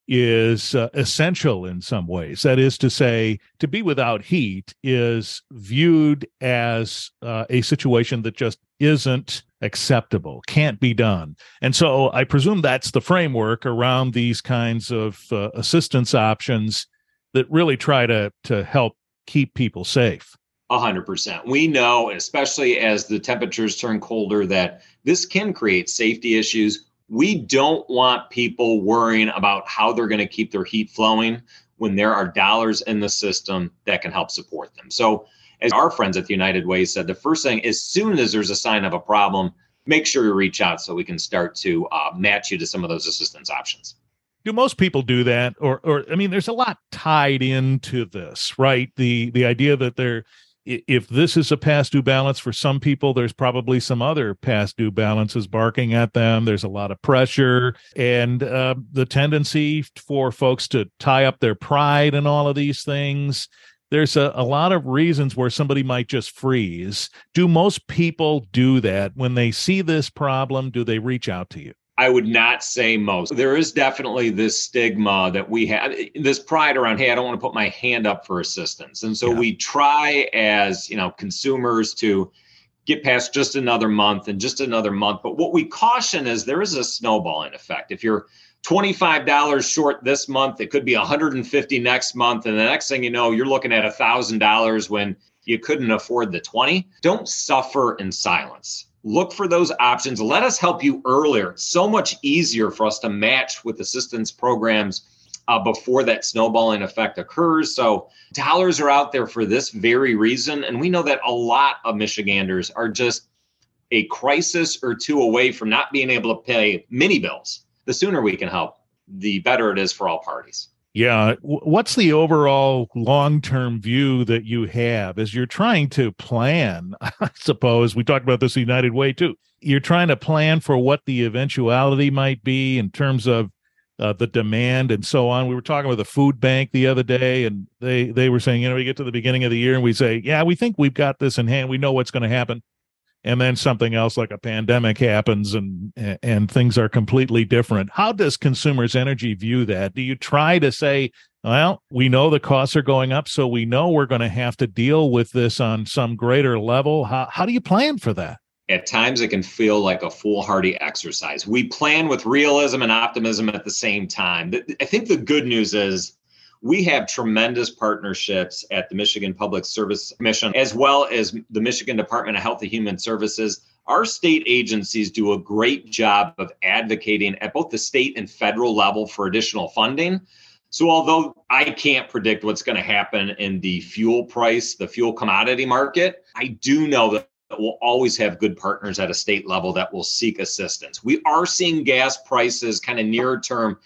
is 0.08 0.75
uh, 0.75 0.88
essential 0.94 1.67
in 1.67 1.81
some 1.81 2.06
ways. 2.06 2.43
That 2.43 2.58
is 2.58 2.79
to 2.79 2.91
say, 2.91 3.38
to 3.58 3.69
be 3.69 3.82
without 3.82 4.23
heat 4.25 4.75
is 4.82 5.43
viewed 5.53 6.26
as 6.41 7.11
uh, 7.23 7.44
a 7.50 7.62
situation 7.62 8.23
that 8.23 8.37
just 8.37 8.58
isn't 8.79 9.43
acceptable, 9.62 10.43
can't 10.47 10.79
be 10.79 10.94
done. 10.94 11.37
And 11.62 11.75
so 11.75 12.12
I 12.12 12.25
presume 12.25 12.61
that's 12.61 12.91
the 12.91 13.00
framework 13.00 13.64
around 13.64 14.12
these 14.12 14.41
kinds 14.41 14.91
of 14.91 15.20
uh, 15.32 15.50
assistance 15.55 16.14
options 16.14 16.87
that 17.32 17.50
really 17.50 17.76
try 17.76 18.06
to 18.06 18.32
to 18.44 18.64
help 18.64 18.97
keep 19.26 19.55
people 19.55 19.85
safe. 19.85 20.37
A 20.70 20.79
hundred 20.79 21.06
percent. 21.06 21.47
We 21.47 21.69
know, 21.69 22.11
especially 22.11 22.79
as 22.79 23.06
the 23.06 23.19
temperatures 23.19 23.76
turn 23.76 24.00
colder, 24.00 24.47
that 24.47 24.82
this 25.05 25.25
can 25.25 25.53
create 25.53 25.88
safety 25.88 26.38
issues. 26.38 26.85
We 27.08 27.38
don't 27.38 27.88
want 27.88 28.31
people 28.31 28.82
worrying 28.82 29.29
about 29.29 29.69
how 29.69 29.93
they're 29.93 30.08
going 30.08 30.19
to 30.19 30.26
keep 30.26 30.50
their 30.50 30.64
heat 30.64 30.91
flowing 30.91 31.41
when 31.76 31.94
there 31.94 32.14
are 32.14 32.26
dollars 32.26 32.82
in 32.82 33.00
the 33.00 33.08
system 33.08 33.70
that 33.85 34.03
can 34.03 34.11
help 34.11 34.31
support 34.31 34.75
them. 34.75 34.91
So 34.91 35.26
as 35.61 35.73
our 35.73 35.91
friends 35.91 36.17
at 36.17 36.26
the 36.26 36.35
United 36.35 36.67
Way 36.67 36.85
said, 36.85 37.06
the 37.06 37.14
first 37.14 37.43
thing, 37.43 37.64
as 37.64 37.81
soon 37.81 38.19
as 38.19 38.32
there's 38.32 38.50
a 38.50 38.56
sign 38.56 38.85
of 38.85 38.93
a 38.93 38.99
problem, 38.99 39.53
make 39.87 40.06
sure 40.06 40.25
you 40.25 40.32
reach 40.32 40.61
out 40.61 40.81
so 40.81 40.94
we 40.94 41.05
can 41.05 41.19
start 41.19 41.55
to 41.56 41.87
uh, 41.87 42.11
match 42.17 42.50
you 42.50 42.58
to 42.58 42.67
some 42.67 42.82
of 42.82 42.91
those 42.91 43.06
assistance 43.06 43.50
options. 43.50 43.97
Do 44.44 44.53
most 44.53 44.76
people 44.76 45.03
do 45.03 45.25
that, 45.25 45.55
or, 45.61 45.81
or 45.82 46.05
I 46.11 46.14
mean, 46.14 46.31
there's 46.31 46.49
a 46.49 46.53
lot 46.53 46.79
tied 46.93 47.43
into 47.43 48.05
this, 48.05 48.56
right? 48.58 48.91
The 48.94 49.31
the 49.31 49.44
idea 49.44 49.76
that 49.76 49.97
there, 49.97 50.25
if 50.66 51.08
this 51.08 51.36
is 51.36 51.52
a 51.52 51.56
past 51.56 51.92
due 51.92 52.02
balance 52.02 52.38
for 52.38 52.52
some 52.52 52.80
people, 52.80 53.14
there's 53.14 53.32
probably 53.32 53.80
some 53.80 54.02
other 54.02 54.34
past 54.34 54.76
due 54.76 54.90
balances 54.90 55.46
barking 55.46 55.94
at 55.94 56.12
them. 56.12 56.44
There's 56.44 56.64
a 56.64 56.68
lot 56.68 56.90
of 56.90 57.00
pressure, 57.02 57.76
and 57.94 58.42
uh, 58.42 58.74
the 58.92 59.06
tendency 59.06 59.82
for 59.96 60.32
folks 60.32 60.68
to 60.68 60.90
tie 60.98 61.24
up 61.24 61.40
their 61.40 61.54
pride 61.54 62.14
in 62.14 62.26
all 62.26 62.48
of 62.48 62.56
these 62.56 62.82
things 62.82 63.48
there's 63.90 64.16
a, 64.16 64.32
a 64.34 64.44
lot 64.44 64.72
of 64.72 64.86
reasons 64.86 65.36
where 65.36 65.50
somebody 65.50 65.82
might 65.82 66.08
just 66.08 66.32
freeze. 66.32 67.08
Do 67.34 67.46
most 67.46 67.86
people 67.86 68.40
do 68.52 68.80
that 68.80 69.12
when 69.14 69.34
they 69.34 69.52
see 69.52 69.80
this 69.80 70.10
problem? 70.10 70.70
Do 70.70 70.84
they 70.84 70.98
reach 70.98 71.28
out 71.28 71.50
to 71.50 71.62
you? 71.62 71.72
I 71.98 72.10
would 72.10 72.26
not 72.26 72.62
say 72.62 72.96
most. 72.96 73.34
There 73.34 73.56
is 73.56 73.72
definitely 73.72 74.31
this 74.31 74.62
stigma 74.62 75.31
that 75.32 75.48
we 75.48 75.66
have, 75.66 75.94
this 76.14 76.38
pride 76.38 76.76
around, 76.76 76.98
hey, 76.98 77.10
I 77.10 77.14
don't 77.14 77.25
want 77.25 77.40
to 77.40 77.44
put 77.44 77.54
my 77.54 77.69
hand 77.70 78.06
up 78.06 78.26
for 78.26 78.40
assistance. 78.40 79.02
And 79.02 79.16
so 79.16 79.31
yeah. 79.31 79.38
we 79.38 79.56
try 79.56 80.28
as, 80.34 80.90
you 80.90 80.96
know, 80.96 81.10
consumers 81.10 81.94
to 81.94 82.31
get 82.84 83.02
past 83.02 83.32
just 83.32 83.56
another 83.56 83.88
month 83.88 84.28
and 84.28 84.38
just 84.38 84.60
another 84.60 84.90
month. 84.90 85.20
But 85.22 85.38
what 85.38 85.52
we 85.52 85.64
caution 85.64 86.26
is 86.26 86.44
there 86.44 86.62
is 86.62 86.75
a 86.75 86.84
snowballing 86.84 87.54
effect. 87.54 87.90
If 87.90 88.04
you're 88.04 88.26
$25 88.66 89.72
short 89.72 90.02
this 90.02 90.28
month. 90.28 90.60
It 90.60 90.70
could 90.70 90.84
be 90.84 90.96
150 90.96 91.78
next 91.78 92.16
month. 92.16 92.46
And 92.46 92.58
the 92.58 92.64
next 92.64 92.88
thing 92.88 93.04
you 93.04 93.10
know, 93.10 93.31
you're 93.31 93.46
looking 93.46 93.72
at 93.72 93.84
$1,000 93.84 94.90
when 94.90 95.16
you 95.44 95.58
couldn't 95.60 95.93
afford 95.93 96.32
the 96.32 96.40
20. 96.40 96.88
Don't 97.00 97.28
suffer 97.28 97.94
in 97.94 98.10
silence. 98.10 98.87
Look 99.06 99.32
for 99.32 99.47
those 99.47 99.70
options. 99.79 100.20
Let 100.20 100.43
us 100.43 100.58
help 100.58 100.82
you 100.82 101.00
earlier. 101.05 101.53
So 101.56 101.88
much 101.88 102.17
easier 102.23 102.73
for 102.73 102.87
us 102.87 102.99
to 102.99 103.08
match 103.08 103.64
with 103.64 103.79
assistance 103.79 104.32
programs 104.32 105.03
uh, 105.46 105.60
before 105.60 106.03
that 106.03 106.25
snowballing 106.25 106.82
effect 106.82 107.17
occurs. 107.17 107.72
So 107.72 108.08
dollars 108.32 108.81
are 108.81 108.91
out 108.91 109.13
there 109.13 109.29
for 109.29 109.46
this 109.46 109.70
very 109.70 110.17
reason. 110.17 110.65
And 110.65 110.81
we 110.81 110.91
know 110.91 111.05
that 111.05 111.20
a 111.25 111.31
lot 111.31 111.77
of 111.84 111.94
Michiganders 111.94 112.72
are 112.72 112.89
just 112.89 113.29
a 113.93 114.06
crisis 114.06 114.82
or 114.82 114.93
two 114.93 115.22
away 115.22 115.53
from 115.53 115.69
not 115.69 115.93
being 115.93 116.10
able 116.10 116.34
to 116.34 116.43
pay 116.43 116.84
mini 116.91 117.20
bills 117.20 117.60
the 117.84 117.94
sooner 117.94 118.20
we 118.20 118.36
can 118.36 118.48
help, 118.48 118.79
the 119.06 119.39
better 119.39 119.70
it 119.70 119.79
is 119.79 119.93
for 119.93 120.08
all 120.08 120.19
parties. 120.19 120.70
Yeah. 120.96 121.34
What's 121.43 121.94
the 121.94 122.15
overall 122.15 122.88
long 122.94 123.43
term 123.43 123.82
view 123.82 124.24
that 124.24 124.46
you 124.46 124.65
have 124.65 125.19
as 125.19 125.34
you're 125.34 125.44
trying 125.44 125.91
to 125.91 126.10
plan? 126.12 126.94
I 127.03 127.29
suppose 127.34 127.94
we 127.94 128.03
talked 128.03 128.22
about 128.22 128.41
this 128.41 128.56
United 128.56 128.94
Way 128.94 129.12
too. 129.12 129.34
You're 129.60 129.79
trying 129.79 130.08
to 130.08 130.17
plan 130.17 130.60
for 130.60 130.79
what 130.79 131.03
the 131.05 131.24
eventuality 131.26 132.08
might 132.08 132.43
be 132.43 132.79
in 132.79 132.91
terms 132.91 133.26
of 133.26 133.50
uh, 133.98 134.15
the 134.15 134.26
demand 134.26 134.91
and 134.91 135.05
so 135.05 135.29
on. 135.29 135.48
We 135.48 135.55
were 135.55 135.60
talking 135.60 135.91
with 135.91 136.00
a 136.00 136.05
food 136.06 136.41
bank 136.41 136.70
the 136.72 136.86
other 136.86 137.03
day, 137.03 137.44
and 137.44 137.67
they 137.79 138.06
they 138.06 138.31
were 138.31 138.41
saying, 138.41 138.62
you 138.62 138.70
know, 138.70 138.74
we 138.74 138.84
get 138.84 138.96
to 138.96 139.05
the 139.05 139.12
beginning 139.12 139.44
of 139.44 139.50
the 139.50 139.58
year 139.58 139.74
and 139.74 139.82
we 139.82 139.93
say, 139.93 140.22
yeah, 140.24 140.44
we 140.44 140.55
think 140.55 140.76
we've 140.79 140.94
got 140.94 141.19
this 141.19 141.36
in 141.36 141.46
hand. 141.46 141.69
We 141.69 141.76
know 141.76 141.93
what's 141.93 142.10
going 142.10 142.22
to 142.22 142.29
happen 142.31 142.62
and 143.26 143.40
then 143.40 143.56
something 143.56 143.94
else 143.94 144.16
like 144.16 144.30
a 144.30 144.38
pandemic 144.38 144.98
happens 144.98 145.54
and 145.54 145.92
and 146.22 146.50
things 146.50 146.78
are 146.78 146.88
completely 146.88 147.44
different. 147.44 147.90
How 147.92 148.12
does 148.12 148.36
consumers 148.36 148.94
energy 148.94 149.34
view 149.34 149.64
that? 149.66 149.94
Do 149.94 150.00
you 150.00 150.14
try 150.14 150.58
to 150.60 150.70
say 150.72 151.10
well 151.44 151.82
we 151.90 152.08
know 152.08 152.30
the 152.30 152.40
costs 152.40 152.76
are 152.76 152.82
going 152.82 153.12
up 153.12 153.28
so 153.28 153.46
we 153.46 153.64
know 153.64 153.90
we're 153.90 154.06
going 154.06 154.20
to 154.20 154.28
have 154.28 154.56
to 154.58 154.66
deal 154.66 155.10
with 155.10 155.30
this 155.32 155.60
on 155.60 155.86
some 155.86 156.16
greater 156.16 156.58
level 156.58 157.04
how, 157.04 157.28
how 157.30 157.44
do 157.44 157.52
you 157.52 157.60
plan 157.60 157.98
for 157.98 158.14
that? 158.14 158.38
At 158.68 158.86
times 158.86 159.20
it 159.20 159.28
can 159.28 159.42
feel 159.42 159.80
like 159.80 160.02
a 160.02 160.10
foolhardy 160.10 160.80
exercise. 160.80 161.46
We 161.46 161.64
plan 161.64 162.08
with 162.08 162.26
realism 162.26 162.82
and 162.82 162.90
optimism 162.90 163.48
at 163.48 163.64
the 163.64 163.70
same 163.70 164.08
time. 164.08 164.54
I 164.80 164.84
think 164.84 165.06
the 165.06 165.16
good 165.16 165.46
news 165.46 165.72
is 165.72 166.16
we 166.67 166.82
have 166.82 167.06
tremendous 167.06 167.70
partnerships 167.70 168.65
at 168.73 168.89
the 168.89 168.94
Michigan 168.94 169.32
Public 169.32 169.65
Service 169.65 170.13
Commission, 170.17 170.55
as 170.56 170.75
well 170.75 171.06
as 171.11 171.37
the 171.51 171.61
Michigan 171.61 171.96
Department 171.96 172.37
of 172.37 172.43
Health 172.43 172.61
and 172.61 172.70
Human 172.70 172.99
Services. 172.99 173.61
Our 173.87 174.05
state 174.05 174.43
agencies 174.46 175.13
do 175.13 175.32
a 175.32 175.39
great 175.39 175.89
job 175.91 176.35
of 176.39 176.51
advocating 176.65 177.37
at 177.37 177.53
both 177.53 177.70
the 177.70 177.79
state 177.79 178.19
and 178.19 178.29
federal 178.29 178.75
level 178.75 179.06
for 179.06 179.27
additional 179.27 179.69
funding. 179.69 180.20
So, 180.70 180.91
although 180.91 181.37
I 181.49 181.70
can't 181.70 182.08
predict 182.08 182.43
what's 182.43 182.63
going 182.63 182.77
to 182.77 182.82
happen 182.82 183.31
in 183.39 183.61
the 183.61 183.81
fuel 183.81 184.25
price, 184.25 184.75
the 184.75 184.89
fuel 184.89 185.13
commodity 185.13 185.67
market, 185.67 186.25
I 186.35 186.49
do 186.49 186.89
know 186.89 187.13
that 187.13 187.29
we'll 187.56 187.79
always 187.81 188.17
have 188.17 188.41
good 188.41 188.56
partners 188.56 188.99
at 188.99 189.08
a 189.08 189.15
state 189.15 189.46
level 189.46 189.73
that 189.75 189.93
will 189.93 190.03
seek 190.03 190.41
assistance. 190.41 191.05
We 191.05 191.23
are 191.25 191.46
seeing 191.46 191.85
gas 191.85 192.19
prices 192.23 192.81
kind 192.81 192.99
of 192.99 193.06
near 193.06 193.39
term 193.39 193.79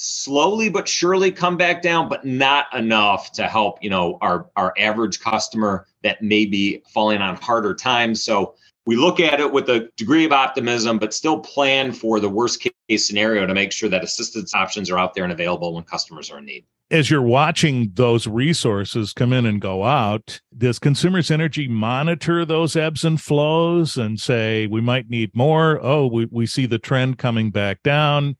slowly 0.00 0.70
but 0.70 0.88
surely 0.88 1.30
come 1.30 1.56
back 1.56 1.82
down, 1.82 2.08
but 2.08 2.24
not 2.24 2.66
enough 2.74 3.32
to 3.32 3.46
help, 3.46 3.82
you 3.82 3.90
know, 3.90 4.16
our 4.22 4.48
our 4.56 4.72
average 4.78 5.20
customer 5.20 5.86
that 6.02 6.22
may 6.22 6.46
be 6.46 6.82
falling 6.92 7.20
on 7.20 7.36
harder 7.36 7.74
times. 7.74 8.24
So 8.24 8.54
we 8.86 8.96
look 8.96 9.20
at 9.20 9.40
it 9.40 9.52
with 9.52 9.68
a 9.68 9.90
degree 9.96 10.24
of 10.24 10.32
optimism, 10.32 10.98
but 10.98 11.12
still 11.12 11.38
plan 11.38 11.92
for 11.92 12.18
the 12.18 12.30
worst 12.30 12.66
case 12.88 13.06
scenario 13.06 13.46
to 13.46 13.52
make 13.52 13.72
sure 13.72 13.90
that 13.90 14.02
assistance 14.02 14.54
options 14.54 14.90
are 14.90 14.98
out 14.98 15.14
there 15.14 15.24
and 15.24 15.32
available 15.32 15.74
when 15.74 15.84
customers 15.84 16.30
are 16.30 16.38
in 16.38 16.46
need. 16.46 16.64
As 16.90 17.08
you're 17.08 17.22
watching 17.22 17.92
those 17.94 18.26
resources 18.26 19.12
come 19.12 19.32
in 19.32 19.46
and 19.46 19.60
go 19.60 19.84
out, 19.84 20.40
does 20.56 20.80
Consumers 20.80 21.30
Energy 21.30 21.68
monitor 21.68 22.44
those 22.44 22.74
ebbs 22.74 23.04
and 23.04 23.20
flows 23.20 23.96
and 23.96 24.18
say, 24.18 24.66
we 24.66 24.80
might 24.80 25.08
need 25.08 25.30
more? 25.36 25.78
Oh, 25.84 26.06
we, 26.06 26.26
we 26.32 26.46
see 26.46 26.66
the 26.66 26.80
trend 26.80 27.18
coming 27.18 27.50
back 27.50 27.84
down. 27.84 28.36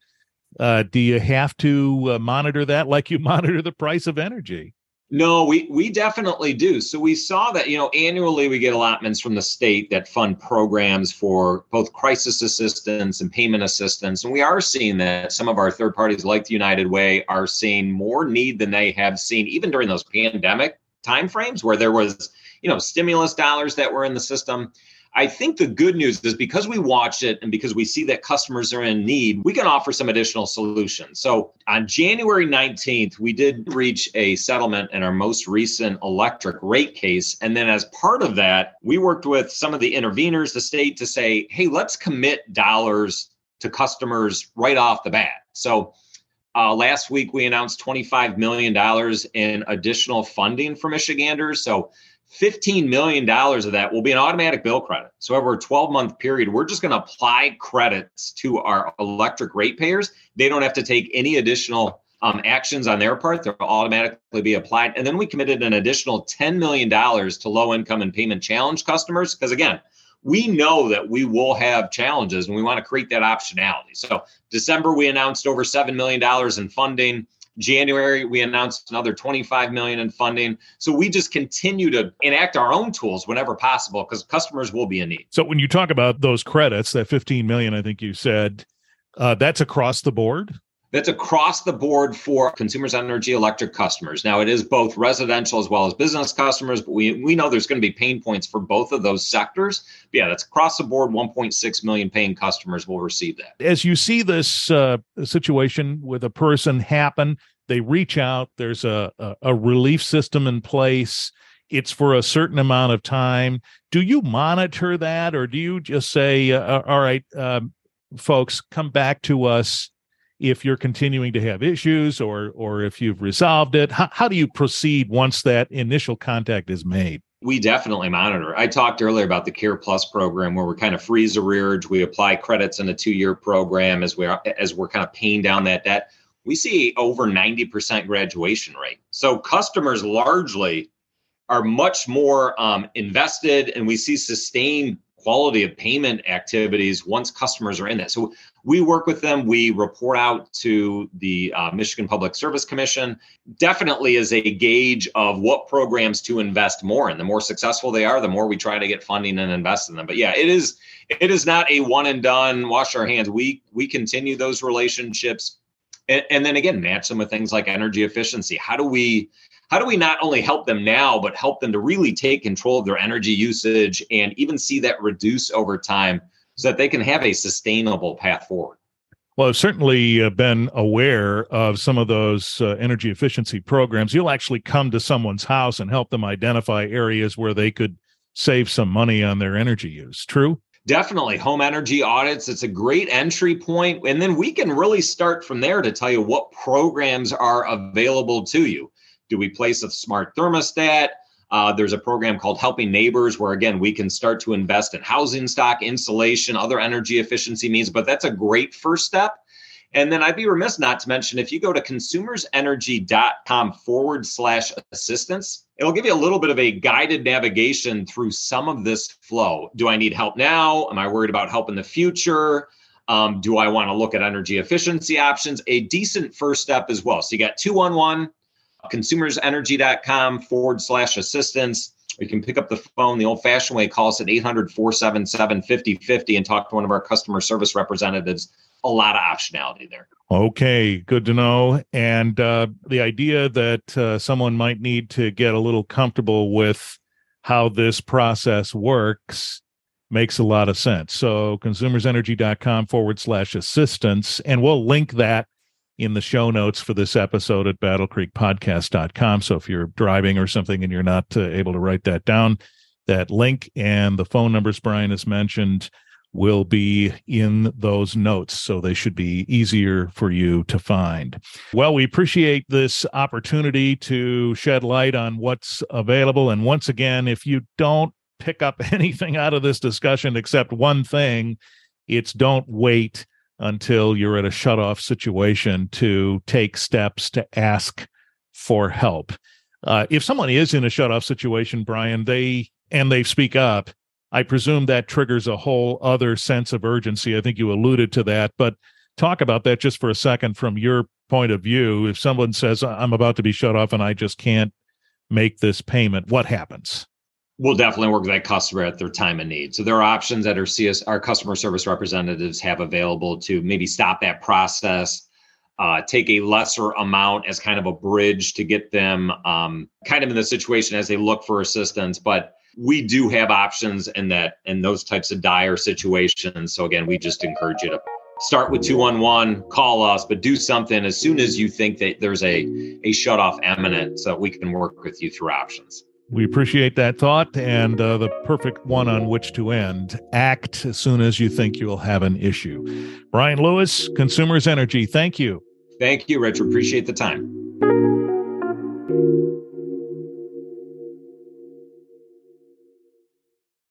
Uh, 0.59 0.83
do 0.83 0.99
you 0.99 1.19
have 1.19 1.55
to 1.57 2.13
uh, 2.13 2.19
monitor 2.19 2.65
that 2.65 2.87
like 2.87 3.09
you 3.09 3.19
monitor 3.33 3.61
the 3.61 3.71
price 3.71 4.07
of 4.07 4.17
energy? 4.17 4.73
No, 5.13 5.43
we 5.43 5.67
we 5.69 5.89
definitely 5.89 6.53
do. 6.53 6.79
So 6.79 6.97
we 6.97 7.15
saw 7.15 7.51
that, 7.51 7.69
you 7.69 7.77
know, 7.77 7.89
annually 7.89 8.47
we 8.47 8.59
get 8.59 8.73
allotments 8.73 9.19
from 9.19 9.35
the 9.35 9.41
state 9.41 9.89
that 9.89 10.07
fund 10.07 10.39
programs 10.39 11.11
for 11.11 11.65
both 11.69 11.91
crisis 11.91 12.41
assistance 12.41 13.19
and 13.19 13.29
payment 13.29 13.61
assistance. 13.61 14.23
And 14.23 14.31
we 14.31 14.41
are 14.41 14.61
seeing 14.61 14.97
that 14.99 15.33
some 15.33 15.49
of 15.49 15.57
our 15.57 15.69
third 15.69 15.95
parties 15.95 16.23
like 16.23 16.45
the 16.45 16.53
United 16.53 16.87
Way 16.87 17.25
are 17.25 17.45
seeing 17.45 17.91
more 17.91 18.23
need 18.23 18.57
than 18.57 18.71
they 18.71 18.93
have 18.93 19.19
seen 19.19 19.47
even 19.47 19.69
during 19.69 19.89
those 19.89 20.03
pandemic 20.03 20.79
timeframes 21.05 21.61
where 21.61 21.75
there 21.75 21.91
was, 21.91 22.29
you 22.61 22.69
know, 22.69 22.79
stimulus 22.79 23.33
dollars 23.33 23.75
that 23.75 23.91
were 23.91 24.05
in 24.05 24.13
the 24.13 24.19
system. 24.21 24.71
I 25.13 25.27
think 25.27 25.57
the 25.57 25.67
good 25.67 25.95
news 25.95 26.23
is 26.23 26.33
because 26.33 26.69
we 26.69 26.79
watch 26.79 27.21
it 27.21 27.37
and 27.41 27.51
because 27.51 27.75
we 27.75 27.83
see 27.83 28.05
that 28.05 28.21
customers 28.21 28.71
are 28.71 28.83
in 28.83 29.05
need, 29.05 29.41
we 29.43 29.51
can 29.51 29.67
offer 29.67 29.91
some 29.91 30.07
additional 30.07 30.45
solutions. 30.45 31.19
So 31.19 31.53
on 31.67 31.85
January 31.85 32.47
19th, 32.47 33.19
we 33.19 33.33
did 33.33 33.73
reach 33.73 34.09
a 34.15 34.37
settlement 34.37 34.89
in 34.91 35.03
our 35.03 35.11
most 35.11 35.47
recent 35.47 35.99
electric 36.01 36.57
rate 36.61 36.95
case. 36.95 37.35
And 37.41 37.57
then 37.57 37.67
as 37.67 37.85
part 37.85 38.23
of 38.23 38.35
that, 38.37 38.75
we 38.83 38.97
worked 38.97 39.25
with 39.25 39.51
some 39.51 39.73
of 39.73 39.81
the 39.81 39.93
interveners, 39.93 40.53
the 40.53 40.61
state, 40.61 40.95
to 40.97 41.05
say, 41.05 41.45
hey, 41.49 41.67
let's 41.67 41.97
commit 41.97 42.53
dollars 42.53 43.31
to 43.59 43.69
customers 43.69 44.49
right 44.55 44.77
off 44.77 45.03
the 45.03 45.09
bat. 45.09 45.43
So 45.51 45.93
uh, 46.55 46.73
last 46.73 47.09
week, 47.09 47.33
we 47.33 47.45
announced 47.45 47.83
$25 47.83 48.37
million 48.37 48.75
in 49.33 49.63
additional 49.67 50.23
funding 50.23 50.75
for 50.75 50.89
Michiganders. 50.89 51.63
So 51.63 51.91
$15 52.39 52.87
million 52.87 53.29
of 53.29 53.71
that 53.71 53.91
will 53.91 54.01
be 54.01 54.11
an 54.11 54.17
automatic 54.17 54.63
bill 54.63 54.81
credit. 54.81 55.11
So 55.19 55.35
over 55.35 55.53
a 55.53 55.57
12 55.57 55.91
month 55.91 56.19
period, 56.19 56.49
we're 56.49 56.65
just 56.65 56.81
going 56.81 56.91
to 56.91 56.97
apply 56.97 57.57
credits 57.59 58.31
to 58.33 58.59
our 58.59 58.93
electric 58.99 59.53
ratepayers. 59.53 60.11
They 60.35 60.47
don't 60.47 60.61
have 60.61 60.73
to 60.73 60.83
take 60.83 61.11
any 61.13 61.37
additional 61.37 62.01
um, 62.21 62.41
actions 62.45 62.87
on 62.87 62.99
their 62.99 63.15
part. 63.15 63.43
They'll 63.43 63.55
automatically 63.59 64.41
be 64.41 64.53
applied. 64.53 64.93
And 64.95 65.05
then 65.05 65.17
we 65.17 65.25
committed 65.25 65.63
an 65.63 65.73
additional 65.73 66.25
$10 66.25 66.57
million 66.57 66.89
to 66.89 67.49
low 67.49 67.73
income 67.73 68.01
and 68.01 68.13
payment 68.13 68.43
challenge 68.43 68.85
customers. 68.85 69.35
Because 69.35 69.51
again, 69.51 69.81
we 70.23 70.47
know 70.47 70.87
that 70.89 71.09
we 71.09 71.25
will 71.25 71.55
have 71.55 71.91
challenges 71.91 72.47
and 72.47 72.55
we 72.55 72.61
want 72.61 72.77
to 72.77 72.83
create 72.83 73.09
that 73.09 73.23
optionality. 73.23 73.95
So 73.95 74.23
December, 74.51 74.93
we 74.93 75.07
announced 75.07 75.47
over 75.47 75.63
$7 75.63 75.95
million 75.95 76.21
in 76.57 76.69
funding. 76.69 77.27
January, 77.61 78.25
we 78.25 78.41
announced 78.41 78.91
another 78.91 79.13
25 79.13 79.71
million 79.71 79.99
in 79.99 80.09
funding. 80.09 80.57
So 80.79 80.91
we 80.91 81.09
just 81.09 81.31
continue 81.31 81.89
to 81.91 82.11
enact 82.21 82.57
our 82.57 82.73
own 82.73 82.91
tools 82.91 83.27
whenever 83.27 83.55
possible 83.55 84.03
because 84.03 84.23
customers 84.23 84.73
will 84.73 84.87
be 84.87 84.99
in 84.99 85.09
need. 85.09 85.27
So 85.29 85.43
when 85.43 85.59
you 85.59 85.67
talk 85.67 85.89
about 85.89 86.21
those 86.21 86.43
credits, 86.43 86.91
that 86.93 87.07
15 87.07 87.45
million, 87.47 87.73
I 87.73 87.81
think 87.81 88.01
you 88.01 88.13
said, 88.13 88.65
uh, 89.17 89.35
that's 89.35 89.61
across 89.61 90.01
the 90.01 90.11
board. 90.11 90.59
That's 90.91 91.07
across 91.07 91.63
the 91.63 91.71
board 91.71 92.15
for 92.15 92.51
consumers 92.51 92.93
energy 92.93 93.31
electric 93.31 93.73
customers. 93.73 94.25
Now 94.25 94.41
it 94.41 94.49
is 94.49 94.61
both 94.61 94.97
residential 94.97 95.59
as 95.59 95.69
well 95.69 95.85
as 95.85 95.93
business 95.93 96.33
customers, 96.33 96.81
but 96.81 96.91
we, 96.91 97.23
we 97.23 97.33
know 97.33 97.49
there's 97.49 97.67
going 97.67 97.81
to 97.81 97.87
be 97.87 97.93
pain 97.93 98.21
points 98.21 98.45
for 98.45 98.59
both 98.59 98.91
of 98.91 99.01
those 99.01 99.25
sectors. 99.25 99.83
But 100.11 100.17
yeah, 100.17 100.27
that's 100.27 100.43
across 100.43 100.77
the 100.77 100.83
board. 100.83 101.11
1.6 101.11 101.83
million 101.83 102.09
paying 102.09 102.35
customers 102.35 102.87
will 102.87 102.99
receive 102.99 103.37
that. 103.37 103.65
As 103.65 103.85
you 103.85 103.95
see 103.95 104.21
this 104.21 104.69
uh, 104.69 104.97
situation 105.23 105.99
with 106.03 106.23
a 106.25 106.29
person 106.29 106.79
happen, 106.79 107.37
they 107.67 107.79
reach 107.79 108.17
out. 108.17 108.49
There's 108.57 108.83
a, 108.83 109.11
a, 109.17 109.35
a 109.43 109.55
relief 109.55 110.03
system 110.03 110.47
in 110.47 110.59
place. 110.59 111.31
It's 111.69 111.91
for 111.91 112.15
a 112.15 112.23
certain 112.23 112.59
amount 112.59 112.91
of 112.91 113.01
time. 113.01 113.61
Do 113.91 114.01
you 114.01 114.21
monitor 114.21 114.97
that, 114.97 115.33
or 115.33 115.47
do 115.47 115.57
you 115.57 115.79
just 115.79 116.11
say, 116.11 116.51
uh, 116.51 116.81
"All 116.81 116.99
right, 116.99 117.23
um, 117.35 117.73
folks, 118.17 118.59
come 118.59 118.89
back 118.89 119.21
to 119.23 119.45
us"? 119.45 119.89
If 120.41 120.65
you're 120.65 120.77
continuing 120.77 121.31
to 121.31 121.41
have 121.41 121.63
issues 121.63 122.19
or 122.19 122.51
or 122.55 122.81
if 122.81 122.99
you've 122.99 123.21
resolved 123.21 123.75
it 123.75 123.91
how, 123.91 124.09
how 124.11 124.27
do 124.27 124.35
you 124.35 124.47
proceed 124.47 125.09
once 125.09 125.43
that 125.43 125.71
initial 125.71 126.15
contact 126.15 126.69
is 126.69 126.83
made 126.83 127.21
we 127.43 127.59
definitely 127.59 128.09
monitor. 128.09 128.55
I 128.55 128.67
talked 128.67 129.01
earlier 129.01 129.25
about 129.25 129.45
the 129.45 129.51
Care 129.51 129.75
Plus 129.75 130.05
program 130.05 130.53
where 130.53 130.65
we're 130.65 130.75
kind 130.75 130.93
of 130.93 131.01
freeze 131.01 131.35
arrearage. 131.35 131.89
We 131.89 132.03
apply 132.03 132.35
credits 132.35 132.79
in 132.79 132.87
a 132.89 132.93
two-year 132.93 133.33
program 133.33 134.03
as 134.03 134.15
we're 134.15 134.39
as 134.59 134.75
we're 134.75 134.87
kind 134.87 135.03
of 135.03 135.11
paying 135.11 135.41
down 135.41 135.63
that 135.63 135.83
debt. 135.83 136.11
We 136.45 136.55
see 136.55 136.93
over 136.97 137.27
90% 137.27 138.07
graduation 138.07 138.75
rate. 138.75 138.99
So 139.11 139.37
customers 139.37 140.03
largely 140.03 140.89
are 141.49 141.63
much 141.63 142.07
more 142.07 142.59
um, 142.61 142.89
invested, 142.95 143.69
and 143.69 143.85
we 143.85 143.97
see 143.97 144.17
sustained 144.17 144.97
quality 145.21 145.63
of 145.63 145.75
payment 145.77 146.21
activities 146.27 147.05
once 147.05 147.31
customers 147.31 147.79
are 147.79 147.87
in 147.87 147.97
that. 147.97 148.11
So 148.11 148.33
we 148.63 148.81
work 148.81 149.07
with 149.07 149.21
them. 149.21 149.45
We 149.45 149.71
report 149.71 150.17
out 150.17 150.51
to 150.53 151.09
the 151.13 151.53
uh, 151.55 151.71
Michigan 151.71 152.07
Public 152.07 152.35
Service 152.35 152.65
Commission. 152.65 153.19
Definitely 153.57 154.15
is 154.15 154.33
a 154.33 154.41
gauge 154.41 155.07
of 155.15 155.39
what 155.39 155.67
programs 155.67 156.21
to 156.23 156.39
invest 156.39 156.83
more 156.83 157.09
in. 157.09 157.17
The 157.17 157.23
more 157.23 157.41
successful 157.41 157.91
they 157.91 158.05
are, 158.05 158.21
the 158.21 158.27
more 158.27 158.47
we 158.47 158.57
try 158.57 158.79
to 158.79 158.87
get 158.87 159.03
funding 159.03 159.39
and 159.39 159.51
invest 159.51 159.89
in 159.89 159.95
them. 159.95 160.05
But 160.05 160.17
yeah, 160.17 160.33
it 160.35 160.49
is 160.49 160.77
it 161.09 161.31
is 161.31 161.45
not 161.45 161.69
a 161.69 161.79
one 161.81 162.05
and 162.05 162.21
done. 162.23 162.69
Wash 162.69 162.95
our 162.95 163.07
hands. 163.07 163.29
We 163.29 163.61
we 163.71 163.87
continue 163.87 164.35
those 164.35 164.63
relationships. 164.63 165.57
And, 166.09 166.23
and 166.29 166.45
then 166.45 166.55
again, 166.55 166.81
match 166.81 167.07
them 167.07 167.19
with 167.19 167.29
things 167.29 167.51
like 167.53 167.67
energy 167.67 168.03
efficiency. 168.03 168.57
How 168.57 168.75
do 168.75 168.83
we 168.83 169.29
how 169.71 169.79
do 169.79 169.85
we 169.85 169.95
not 169.95 170.17
only 170.21 170.41
help 170.41 170.65
them 170.65 170.83
now, 170.83 171.17
but 171.17 171.33
help 171.33 171.61
them 171.61 171.71
to 171.71 171.79
really 171.79 172.11
take 172.11 172.43
control 172.43 172.79
of 172.79 172.85
their 172.85 172.97
energy 172.97 173.31
usage 173.31 174.03
and 174.11 174.33
even 174.37 174.57
see 174.57 174.81
that 174.81 175.01
reduce 175.01 175.49
over 175.51 175.77
time 175.77 176.21
so 176.55 176.67
that 176.67 176.77
they 176.77 176.89
can 176.89 176.99
have 176.99 177.23
a 177.23 177.31
sustainable 177.31 178.15
path 178.15 178.47
forward? 178.47 178.77
Well, 179.37 179.47
I've 179.47 179.55
certainly 179.55 180.21
uh, 180.21 180.29
been 180.29 180.69
aware 180.73 181.45
of 181.45 181.79
some 181.79 181.97
of 181.97 182.09
those 182.09 182.59
uh, 182.59 182.75
energy 182.81 183.09
efficiency 183.11 183.61
programs. 183.61 184.13
You'll 184.13 184.29
actually 184.29 184.59
come 184.59 184.91
to 184.91 184.99
someone's 184.99 185.45
house 185.45 185.79
and 185.79 185.89
help 185.89 186.09
them 186.09 186.25
identify 186.25 186.85
areas 186.87 187.37
where 187.37 187.53
they 187.53 187.71
could 187.71 187.97
save 188.33 188.69
some 188.69 188.89
money 188.89 189.23
on 189.23 189.39
their 189.39 189.55
energy 189.55 189.89
use. 189.89 190.25
True? 190.25 190.61
Definitely. 190.85 191.37
Home 191.37 191.61
energy 191.61 192.03
audits, 192.03 192.49
it's 192.49 192.63
a 192.63 192.67
great 192.67 193.07
entry 193.09 193.55
point. 193.55 194.05
And 194.05 194.21
then 194.21 194.35
we 194.35 194.51
can 194.51 194.69
really 194.69 195.01
start 195.01 195.45
from 195.45 195.61
there 195.61 195.81
to 195.81 195.93
tell 195.93 196.11
you 196.11 196.21
what 196.21 196.51
programs 196.51 197.31
are 197.31 197.65
available 197.67 198.43
to 198.47 198.65
you. 198.65 198.91
Do 199.31 199.37
we 199.37 199.47
place 199.47 199.81
a 199.81 199.89
smart 199.89 200.35
thermostat? 200.35 201.07
Uh, 201.51 201.71
there's 201.71 201.93
a 201.93 201.97
program 201.97 202.37
called 202.37 202.59
Helping 202.59 202.91
Neighbors, 202.91 203.39
where 203.39 203.53
again, 203.53 203.79
we 203.79 203.93
can 203.93 204.09
start 204.09 204.41
to 204.41 204.51
invest 204.51 204.93
in 204.93 205.01
housing 205.01 205.47
stock, 205.47 205.81
insulation, 205.81 206.57
other 206.57 206.81
energy 206.81 207.17
efficiency 207.17 207.69
means, 207.69 207.89
but 207.89 208.05
that's 208.05 208.25
a 208.25 208.29
great 208.29 208.73
first 208.73 209.05
step. 209.05 209.35
And 209.93 210.11
then 210.11 210.21
I'd 210.21 210.35
be 210.35 210.47
remiss 210.47 210.79
not 210.79 210.99
to 210.99 211.07
mention 211.07 211.39
if 211.39 211.49
you 211.49 211.61
go 211.61 211.71
to 211.71 211.79
consumersenergy.com 211.79 213.73
forward 213.73 214.25
slash 214.25 214.73
assistance, 214.91 215.65
it'll 215.77 215.93
give 215.93 216.05
you 216.05 216.13
a 216.13 216.15
little 216.15 216.39
bit 216.39 216.49
of 216.49 216.59
a 216.59 216.69
guided 216.69 217.23
navigation 217.23 218.05
through 218.05 218.31
some 218.31 218.67
of 218.67 218.83
this 218.83 219.07
flow. 219.21 219.71
Do 219.77 219.87
I 219.87 219.95
need 219.95 220.11
help 220.11 220.35
now? 220.35 220.89
Am 220.89 220.99
I 220.99 221.07
worried 221.07 221.29
about 221.29 221.49
help 221.49 221.69
in 221.69 221.75
the 221.75 221.83
future? 221.83 222.67
Um, 223.07 223.39
do 223.39 223.55
I 223.59 223.69
want 223.69 223.87
to 223.87 223.93
look 223.93 224.13
at 224.13 224.21
energy 224.21 224.57
efficiency 224.57 225.17
options? 225.17 225.61
A 225.67 225.83
decent 225.83 226.35
first 226.35 226.61
step 226.61 226.89
as 226.89 227.05
well. 227.05 227.21
So 227.21 227.33
you 227.33 227.39
got 227.39 227.55
211 227.55 228.29
consumersenergy.com 228.89 230.41
forward 230.41 230.81
slash 230.81 231.17
assistance. 231.17 231.93
You 232.19 232.27
can 232.27 232.41
pick 232.41 232.57
up 232.57 232.69
the 232.69 232.77
phone 232.77 233.17
the 233.17 233.25
old 233.25 233.41
fashioned 233.41 233.77
way, 233.77 233.87
call 233.87 234.09
us 234.09 234.21
at 234.21 234.29
800 234.29 234.71
477 234.71 235.61
5050 235.61 236.35
and 236.35 236.45
talk 236.45 236.69
to 236.69 236.75
one 236.75 236.83
of 236.83 236.91
our 236.91 237.01
customer 237.01 237.41
service 237.41 237.75
representatives. 237.75 238.51
A 238.83 238.89
lot 238.89 239.15
of 239.15 239.21
optionality 239.21 239.89
there. 239.89 240.07
Okay, 240.31 240.99
good 240.99 241.25
to 241.25 241.33
know. 241.33 241.83
And 241.93 242.39
uh, 242.39 242.67
the 242.87 243.01
idea 243.01 243.47
that 243.49 243.97
uh, 243.97 244.17
someone 244.17 244.55
might 244.55 244.81
need 244.81 245.09
to 245.11 245.29
get 245.29 245.53
a 245.53 245.59
little 245.59 245.83
comfortable 245.83 246.53
with 246.53 246.97
how 247.43 247.69
this 247.69 248.01
process 248.01 248.73
works 248.73 249.61
makes 250.09 250.39
a 250.39 250.43
lot 250.43 250.69
of 250.69 250.77
sense. 250.77 251.13
So, 251.13 251.57
consumersenergy.com 251.59 252.87
forward 252.87 253.19
slash 253.19 253.55
assistance. 253.55 254.39
And 254.41 254.61
we'll 254.61 254.85
link 254.85 255.13
that 255.13 255.47
in 256.01 256.15
the 256.15 256.21
show 256.21 256.49
notes 256.49 256.81
for 256.81 256.95
this 256.95 257.15
episode 257.15 257.67
at 257.67 257.79
battlecreekpodcast.com. 257.79 259.41
So 259.41 259.55
if 259.55 259.69
you're 259.69 259.87
driving 259.95 260.39
or 260.39 260.47
something 260.47 260.83
and 260.83 260.91
you're 260.91 261.03
not 261.03 261.25
uh, 261.37 261.41
able 261.41 261.73
to 261.73 261.79
write 261.79 262.03
that 262.05 262.25
down, 262.25 262.57
that 263.05 263.29
link 263.29 263.69
and 263.75 264.17
the 264.17 264.25
phone 264.25 264.51
numbers 264.51 264.79
Brian 264.79 265.11
has 265.11 265.27
mentioned 265.27 265.91
will 266.33 266.63
be 266.63 267.13
in 267.27 267.71
those 267.77 268.15
notes. 268.15 268.57
So 268.57 268.81
they 268.81 268.95
should 268.95 269.15
be 269.15 269.45
easier 269.53 270.07
for 270.13 270.31
you 270.31 270.63
to 270.65 270.79
find. 270.79 271.39
Well, 271.73 271.93
we 271.93 272.03
appreciate 272.03 272.65
this 272.69 273.05
opportunity 273.13 273.95
to 273.97 274.55
shed 274.55 274.83
light 274.83 275.13
on 275.13 275.37
what's 275.37 275.83
available. 275.91 276.49
And 276.49 276.65
once 276.65 276.89
again, 276.89 277.27
if 277.27 277.45
you 277.45 277.61
don't 277.77 278.13
pick 278.39 278.63
up 278.63 278.81
anything 278.91 279.37
out 279.37 279.53
of 279.53 279.61
this 279.61 279.79
discussion 279.79 280.35
except 280.35 280.73
one 280.73 281.03
thing, 281.03 281.57
it's 282.07 282.33
don't 282.33 282.65
wait 282.67 283.27
until 283.61 284.17
you're 284.17 284.37
at 284.37 284.43
a 284.43 284.49
shutoff 284.49 284.99
situation 284.99 285.87
to 285.93 286.41
take 286.47 286.75
steps 286.75 287.29
to 287.29 287.47
ask 287.57 288.07
for 288.53 288.89
help. 288.89 289.31
Uh, 289.83 290.05
if 290.09 290.23
someone 290.23 290.49
is 290.49 290.73
in 290.73 290.83
a 290.83 290.87
shutoff 290.87 291.23
situation, 291.23 291.83
Brian, 291.83 292.25
they 292.25 292.69
and 292.91 293.11
they 293.11 293.23
speak 293.23 293.55
up, 293.55 293.89
I 294.31 294.43
presume 294.43 294.85
that 294.87 295.07
triggers 295.07 295.47
a 295.47 295.57
whole 295.57 295.97
other 296.01 296.35
sense 296.35 296.73
of 296.73 296.83
urgency. 296.83 297.37
I 297.37 297.41
think 297.41 297.57
you 297.57 297.71
alluded 297.71 298.11
to 298.13 298.23
that, 298.23 298.51
but 298.57 298.75
talk 299.17 299.41
about 299.41 299.63
that 299.63 299.79
just 299.79 299.99
for 299.99 300.09
a 300.09 300.15
second 300.15 300.57
from 300.57 300.77
your 300.77 301.05
point 301.29 301.51
of 301.51 301.61
view. 301.61 302.07
If 302.07 302.17
someone 302.17 302.53
says, 302.53 302.83
I'm 302.83 303.13
about 303.13 303.35
to 303.37 303.43
be 303.43 303.51
shut 303.51 303.75
off 303.75 303.93
and 303.93 304.03
I 304.03 304.13
just 304.13 304.37
can't 304.37 304.73
make 305.29 305.59
this 305.59 305.81
payment, 305.81 306.29
what 306.29 306.45
happens? 306.45 307.07
We'll 307.61 307.75
definitely 307.75 308.07
work 308.07 308.23
with 308.23 308.31
that 308.31 308.43
customer 308.43 308.81
at 308.85 308.97
their 308.97 309.07
time 309.07 309.39
of 309.39 309.45
need. 309.45 309.75
So 309.75 309.83
there 309.83 309.95
are 309.97 310.01
options 310.01 310.45
that 310.45 310.57
our 310.57 310.65
CS, 310.65 311.03
our 311.03 311.19
customer 311.19 311.55
service 311.55 311.85
representatives 311.85 312.59
have 312.59 312.79
available 312.79 313.37
to 313.41 313.61
maybe 313.61 313.85
stop 313.85 314.19
that 314.21 314.41
process, 314.41 315.27
uh, 315.77 316.01
take 316.01 316.27
a 316.31 316.39
lesser 316.39 316.89
amount 316.93 317.45
as 317.47 317.59
kind 317.59 317.77
of 317.77 317.85
a 317.85 317.91
bridge 317.91 318.55
to 318.55 318.63
get 318.63 318.89
them 318.89 319.29
um, 319.45 319.87
kind 320.07 320.23
of 320.23 320.31
in 320.31 320.35
the 320.35 320.43
situation 320.43 320.97
as 320.97 321.07
they 321.07 321.17
look 321.17 321.43
for 321.43 321.61
assistance. 321.61 322.17
But 322.17 322.55
we 322.79 323.03
do 323.03 323.29
have 323.29 323.51
options 323.51 324.07
in 324.07 324.27
that 324.29 324.55
in 324.65 324.81
those 324.81 325.03
types 325.03 325.29
of 325.29 325.39
dire 325.39 325.77
situations. 325.77 326.73
So 326.73 326.85
again, 326.85 327.05
we 327.05 327.19
just 327.19 327.43
encourage 327.43 327.83
you 327.83 327.91
to 327.91 328.01
start 328.39 328.71
with 328.71 328.81
211, 328.81 329.69
call 329.69 330.01
us, 330.01 330.25
but 330.25 330.41
do 330.41 330.55
something 330.55 331.05
as 331.05 331.15
soon 331.15 331.39
as 331.39 331.59
you 331.59 331.69
think 331.69 331.99
that 331.99 332.19
there's 332.19 332.41
a 332.41 332.67
a 333.03 333.11
shut 333.11 333.39
off 333.39 333.59
imminent 333.61 334.19
so 334.19 334.35
we 334.35 334.49
can 334.49 334.71
work 334.71 335.03
with 335.03 335.21
you 335.21 335.29
through 335.29 335.51
options. 335.51 336.05
We 336.31 336.45
appreciate 336.45 336.95
that 336.95 337.19
thought 337.19 337.57
and 337.57 337.99
uh, 337.99 338.17
the 338.17 338.29
perfect 338.45 338.85
one 338.85 339.09
on 339.09 339.27
which 339.27 339.51
to 339.53 339.71
end. 339.71 340.17
Act 340.31 340.85
as 340.85 340.97
soon 340.97 341.19
as 341.19 341.41
you 341.41 341.49
think 341.49 341.75
you'll 341.75 341.97
have 341.97 342.23
an 342.23 342.37
issue. 342.37 343.19
Brian 343.31 343.61
Lewis, 343.61 344.09
Consumers 344.15 344.65
Energy, 344.65 345.05
thank 345.05 345.39
you. 345.39 345.61
Thank 345.99 346.29
you, 346.29 346.39
Richard. 346.39 346.69
Appreciate 346.69 347.05
the 347.05 347.13
time. 347.13 347.61